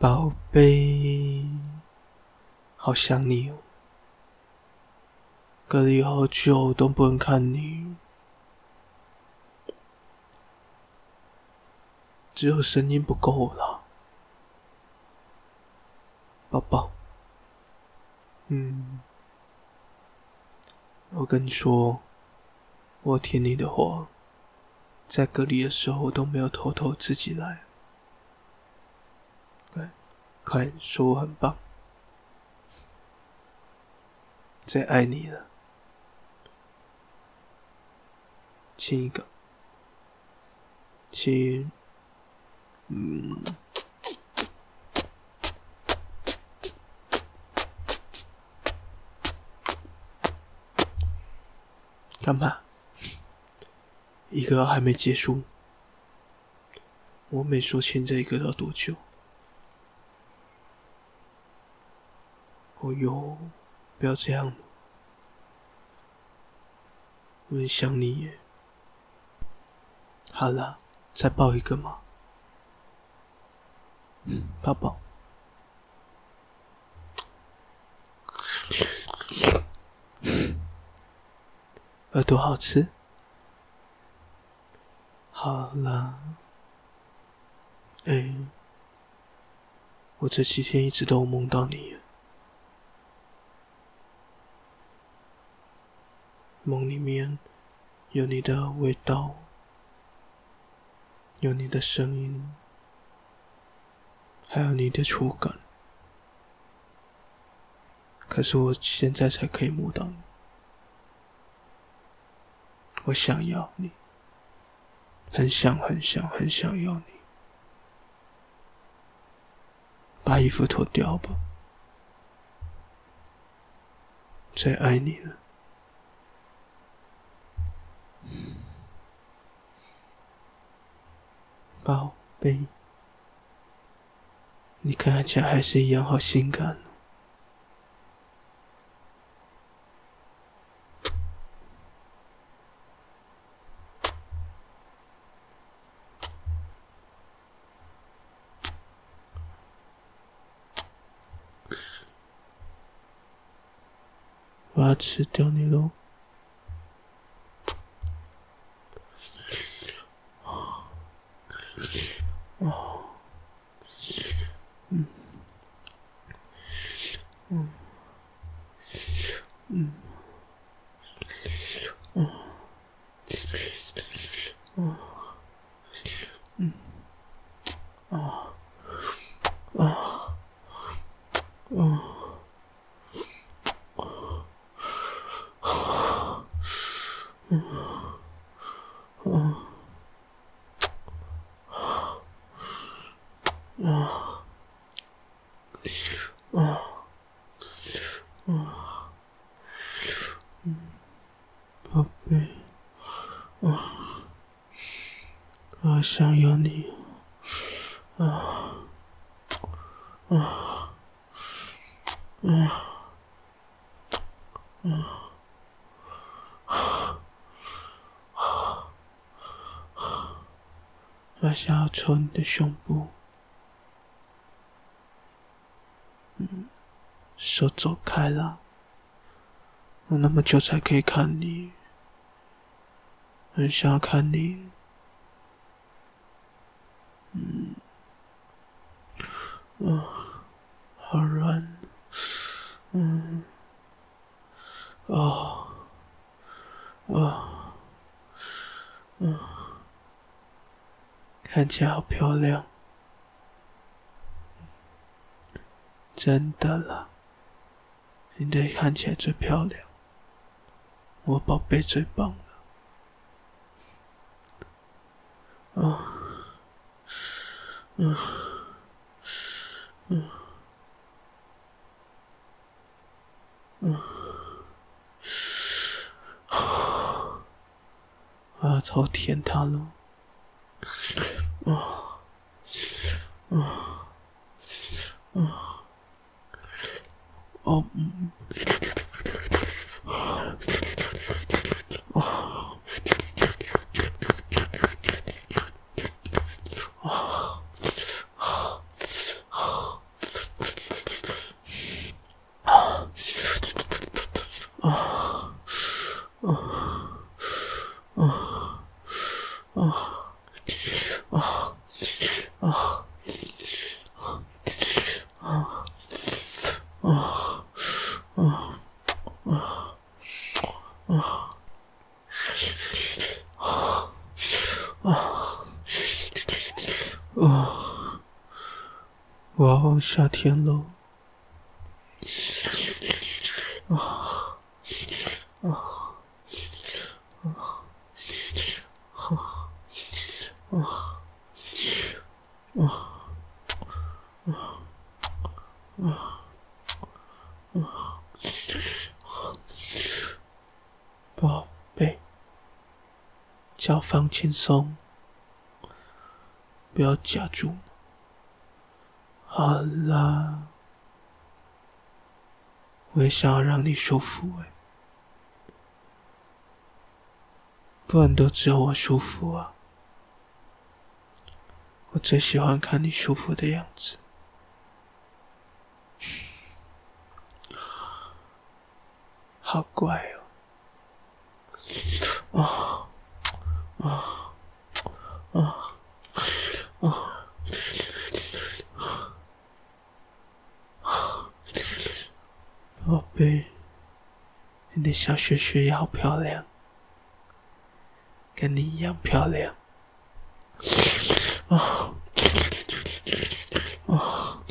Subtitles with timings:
[0.00, 1.46] 宝贝，
[2.74, 3.58] 好想你哦！
[5.68, 7.94] 隔离好久都不能看你，
[12.34, 13.82] 只有声音不够了，
[16.48, 16.90] 宝宝。
[18.46, 19.00] 嗯，
[21.10, 22.00] 我跟你说，
[23.02, 24.06] 我听你的话，
[25.10, 27.64] 在隔离的时候我都没有偷偷自己来。
[30.44, 31.56] 快说我很棒，
[34.66, 35.46] 最爱你了，
[38.76, 39.24] 亲一个，
[41.12, 41.70] 亲，
[42.88, 43.40] 嗯，
[52.20, 52.58] 干嘛？
[54.30, 55.42] 一个还没结束，
[57.28, 58.96] 我没说亲这一个要多久。
[62.80, 63.36] 哦哟，
[63.98, 64.54] 不要这样，
[67.48, 68.38] 我很想你耶。
[70.32, 70.78] 好了，
[71.12, 71.98] 再抱一个嘛，
[74.24, 74.98] 嗯，抱抱。
[82.12, 82.88] 耳朵好吃。
[85.32, 86.18] 好了，
[88.04, 88.34] 哎，
[90.18, 91.99] 我这几天一直都梦到你。
[96.62, 97.38] 梦里面
[98.10, 99.34] 有你的味道，
[101.40, 102.54] 有你的声音，
[104.48, 105.58] 还有你的触感。
[108.28, 110.16] 可是我现在才可以摸到你，
[113.04, 113.90] 我想要你，
[115.32, 117.04] 很想很想很想要你。
[120.22, 121.30] 把衣服脱掉吧，
[124.54, 125.39] 最爱你了。
[131.82, 132.66] 宝贝，
[134.82, 136.76] 你看起来还是一样好性感。
[154.74, 155.90] 我要吃掉你喽！
[169.70, 169.94] 음.
[172.14, 172.20] 어.
[174.76, 174.96] 어.
[176.58, 176.74] 음.
[178.10, 178.52] 어.
[179.76, 179.84] 어.
[181.70, 182.20] 어.
[198.52, 198.89] Oh.
[206.00, 206.90] 我想要你，
[208.16, 208.72] 啊，
[210.30, 210.90] 啊，
[212.40, 212.48] 啊，
[214.82, 214.88] 啊，
[218.34, 218.80] 啊
[221.40, 223.08] 我想要抽你的胸部，
[226.38, 226.66] 嗯，
[227.36, 228.58] 手走开了，
[230.06, 231.72] 我那么久才可以看你，
[233.52, 234.70] 很想要看你。
[237.32, 237.74] 嗯，
[239.78, 240.42] 啊，
[240.98, 241.76] 好软，
[242.92, 243.44] 嗯，
[245.06, 245.68] 啊，
[247.08, 247.72] 啊，
[249.18, 249.38] 嗯，
[251.44, 252.66] 看起来好漂亮，
[256.16, 257.08] 真的啦，
[258.36, 259.80] 今天看起来最漂亮，
[261.24, 262.34] 我宝贝最棒
[265.76, 266.09] 了，啊。
[268.02, 268.16] 嗯，
[270.08, 270.30] 嗯，
[273.80, 274.00] 嗯，
[278.60, 279.86] 我要超舔他了，
[281.66, 281.76] 啊，
[283.50, 283.54] 啊，
[285.34, 285.82] 啊，
[287.64, 288.32] 哦，嗯。
[311.30, 311.74] 啊。
[312.60, 313.04] 啊。
[315.40, 315.40] 啊。
[315.40, 315.84] 啊。
[317.02, 317.64] 啊。
[318.34, 318.74] 啊。
[319.46, 319.94] 啊。
[321.06, 321.54] 啊。
[325.02, 325.14] 啊。
[327.36, 328.20] 啊。
[329.54, 330.84] 我要夏天了。
[333.88, 333.96] 啊。
[335.62, 335.64] 啊。
[335.64, 335.64] 啊。
[339.14, 339.26] 啊。
[340.72, 341.09] 啊。
[353.90, 354.96] 脚放轻松，
[356.94, 357.74] 不要夹住。
[359.46, 360.68] 好啦，
[363.14, 364.70] 我也想要让你舒服哎，
[368.06, 369.72] 不然都只有我舒服啊！
[372.10, 374.18] 我最喜欢看你舒服的样子，
[379.60, 380.32] 好乖
[382.52, 382.60] 哦！
[382.62, 382.89] 啊
[384.02, 384.52] 啊
[385.52, 385.76] 啊
[387.00, 387.06] 啊！
[393.06, 393.66] 宝贝，
[394.92, 396.64] 你的小雪雪也好漂亮，
[398.54, 399.74] 跟你一样漂亮。
[401.68, 402.14] 啊
[404.06, 404.62] 啊啊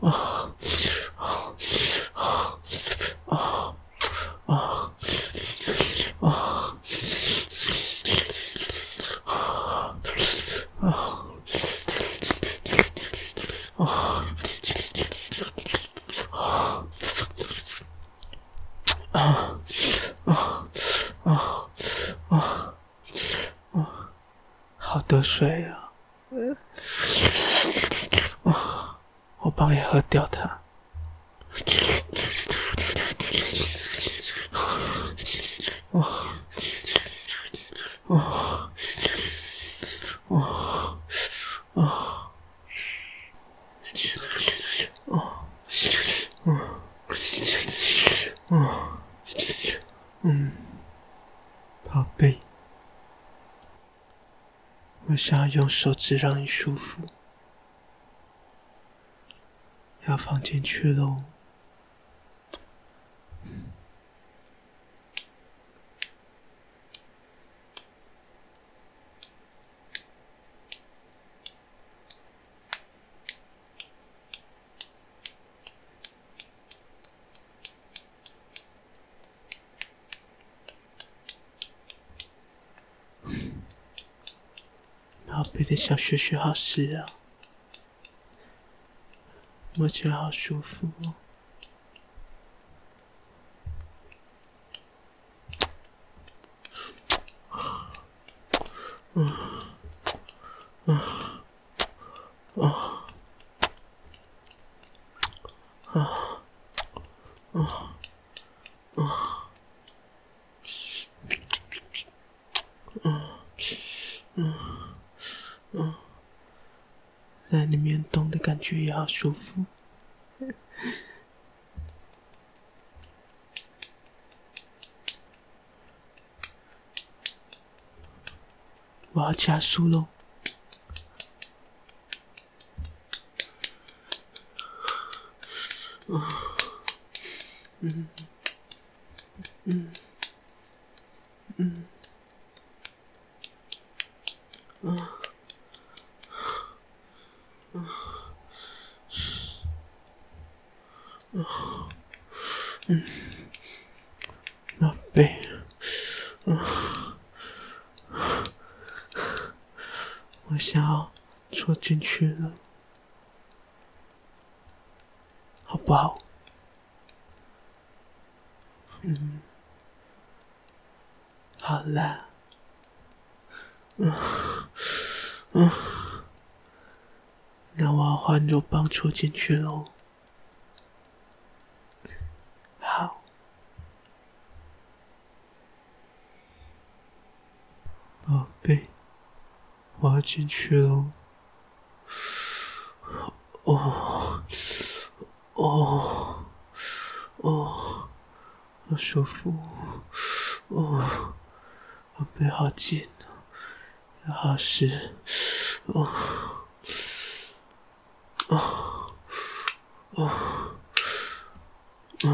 [0.00, 0.50] 啊
[3.26, 3.76] 啊
[4.46, 4.92] 啊
[6.20, 6.76] 啊
[16.30, 16.86] 啊！
[19.14, 19.60] 啊
[20.24, 20.66] 啊
[21.22, 21.66] 啊
[22.30, 22.74] 啊
[23.72, 24.10] 啊！
[24.76, 25.92] 好多水啊！
[28.42, 28.98] 啊，
[29.38, 30.42] 我帮你喝掉它。
[30.42, 30.60] 啊
[38.08, 38.70] 啊
[40.28, 41.00] 啊
[41.76, 42.20] 啊！
[50.26, 50.52] 嗯，
[51.84, 52.38] 宝贝，
[55.14, 57.02] 我想要用手指让你舒服，
[60.08, 61.22] 要放进去喽。
[85.64, 87.06] 宝贝的小雪雪好湿啊，
[89.78, 91.14] 摸起来好舒服哦。
[99.14, 99.32] 嗯。
[100.84, 101.00] 嗯。
[102.56, 103.06] 啊
[105.86, 105.94] 啊。
[105.94, 105.98] 啊
[108.96, 109.48] 啊
[113.02, 113.22] 嗯
[114.34, 114.54] 嗯。
[115.76, 115.92] 嗯，
[117.50, 119.66] 在里面动的感觉也好舒服。
[129.12, 130.06] 我要加速喽！
[136.08, 136.22] 嗯
[137.80, 138.08] 嗯
[139.64, 139.92] 嗯
[141.58, 141.84] 嗯
[144.82, 145.06] 嗯。
[147.72, 147.88] 嗯，
[151.32, 151.44] 嗯，
[152.88, 153.02] 嗯，
[154.78, 155.40] 宝贝，
[156.44, 156.56] 嗯，
[160.48, 161.10] 我想要
[161.50, 162.52] 戳进去了，
[165.64, 166.14] 好不好？
[169.02, 169.40] 嗯，
[171.60, 172.28] 好啦，
[173.96, 174.12] 嗯，
[175.52, 175.70] 嗯。
[177.76, 179.86] 那我换肉棒戳进去喽。
[182.78, 183.20] 好，
[188.24, 188.86] 宝贝，
[190.04, 191.02] 我要进去了。
[193.62, 194.44] 哦，
[195.54, 196.44] 哦，
[197.38, 198.08] 哦，
[198.90, 199.50] 好舒服。
[200.68, 201.32] 哦，
[202.16, 203.08] 我背好紧
[204.26, 205.14] 啊，好湿。
[205.86, 206.06] 哦。
[208.50, 208.56] 啊
[210.16, 210.22] 啊
[212.24, 212.28] 啊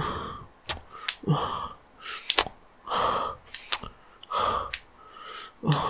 [1.29, 1.77] 啊
[5.63, 5.90] 啊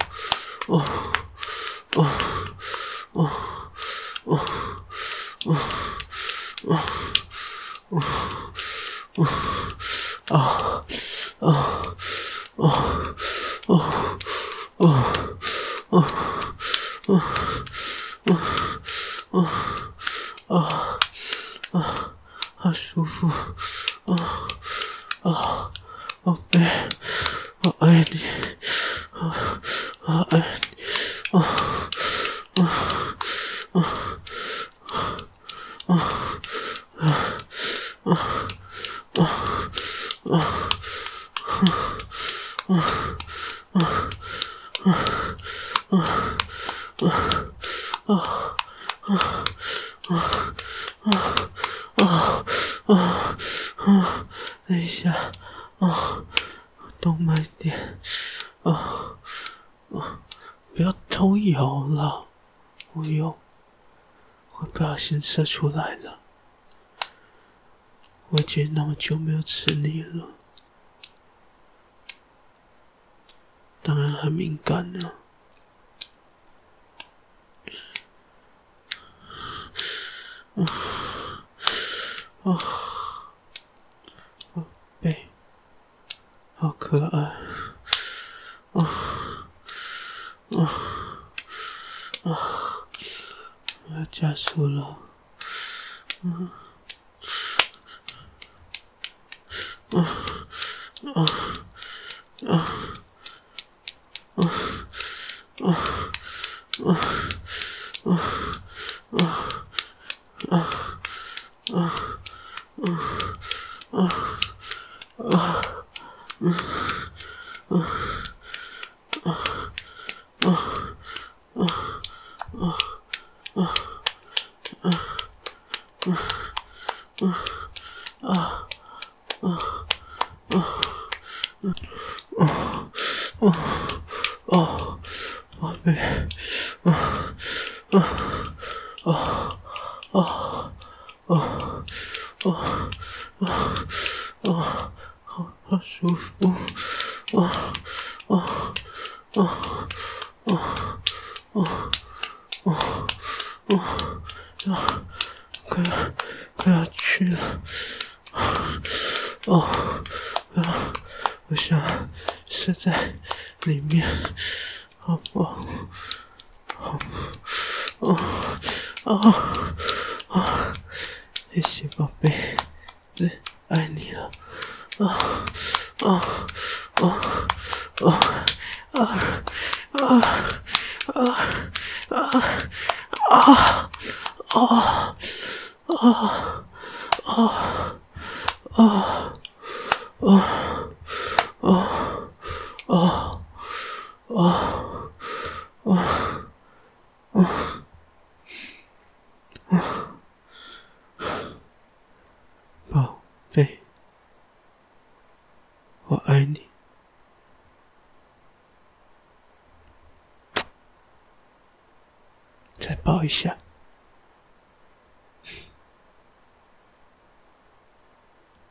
[21.71, 22.11] 啊！
[22.55, 23.27] 好舒服
[24.05, 24.47] 啊
[25.23, 25.71] 啊！
[26.23, 26.59] 宝贝，
[27.63, 28.21] 我爱你，
[29.11, 29.59] 啊
[30.05, 30.50] 啊爱
[50.09, 50.55] 啊
[51.03, 51.51] 啊
[51.95, 52.45] 啊
[52.87, 53.37] 啊
[53.77, 54.27] 啊！
[54.67, 55.31] 等一下，
[55.79, 56.23] 啊，
[56.99, 57.99] 动慢点，
[58.63, 59.17] 啊
[59.93, 60.19] 啊！
[60.75, 62.27] 不要偷油了，
[62.93, 63.37] 我有，
[64.53, 66.19] 我不小心射出来了。
[68.29, 70.27] 我已经那么久没有吃你了，
[73.81, 75.15] 当然很敏感了。
[80.61, 80.65] 啊。
[82.43, 82.57] 啊。
[84.53, 84.63] 宝
[85.01, 85.27] 贝。
[86.55, 87.19] 好可爱。
[88.73, 88.85] 啊。
[90.57, 90.59] 啊。
[92.23, 92.37] 啊。
[93.87, 94.99] 我要加速了。
[96.23, 96.51] 啊。
[99.91, 99.97] 啊。
[101.15, 101.25] 啊。
[102.47, 102.53] 啊。
[104.35, 105.77] 啊。
[106.85, 107.20] 啊。
[135.61, 135.75] 哦，
[136.83, 136.91] 啊！
[137.91, 137.99] 啊
[139.03, 139.13] 啊
[140.13, 140.17] 啊
[141.27, 141.33] 啊
[142.43, 142.51] 啊
[143.41, 143.61] 啊
[144.41, 144.91] 啊，
[145.23, 145.33] 好
[145.69, 145.77] 不好？
[147.31, 147.43] 好，
[148.27, 148.29] 哦，
[152.63, 152.67] 哦，哦，
[154.57, 154.85] 谢谢宝
[155.69, 155.77] 贝，
[156.57, 156.73] 对，爱
[157.19, 157.37] 你了，
[158.31, 158.37] 啊，
[160.55, 160.57] 啊！
[161.47, 161.69] 我想
[162.49, 163.15] 是在
[163.63, 164.07] 里面
[165.05, 165.41] 啊，啊，
[168.01, 168.09] 啊，
[169.03, 169.09] 啊，
[170.27, 171.37] 啊，啊，啊，
[180.01, 180.19] 啊，
[180.93, 181.29] 啊，
[181.93, 182.41] 啊。
[184.53, 184.67] 啊
[187.23, 187.47] 啊
[190.19, 190.31] 啊
[191.61, 192.00] 啊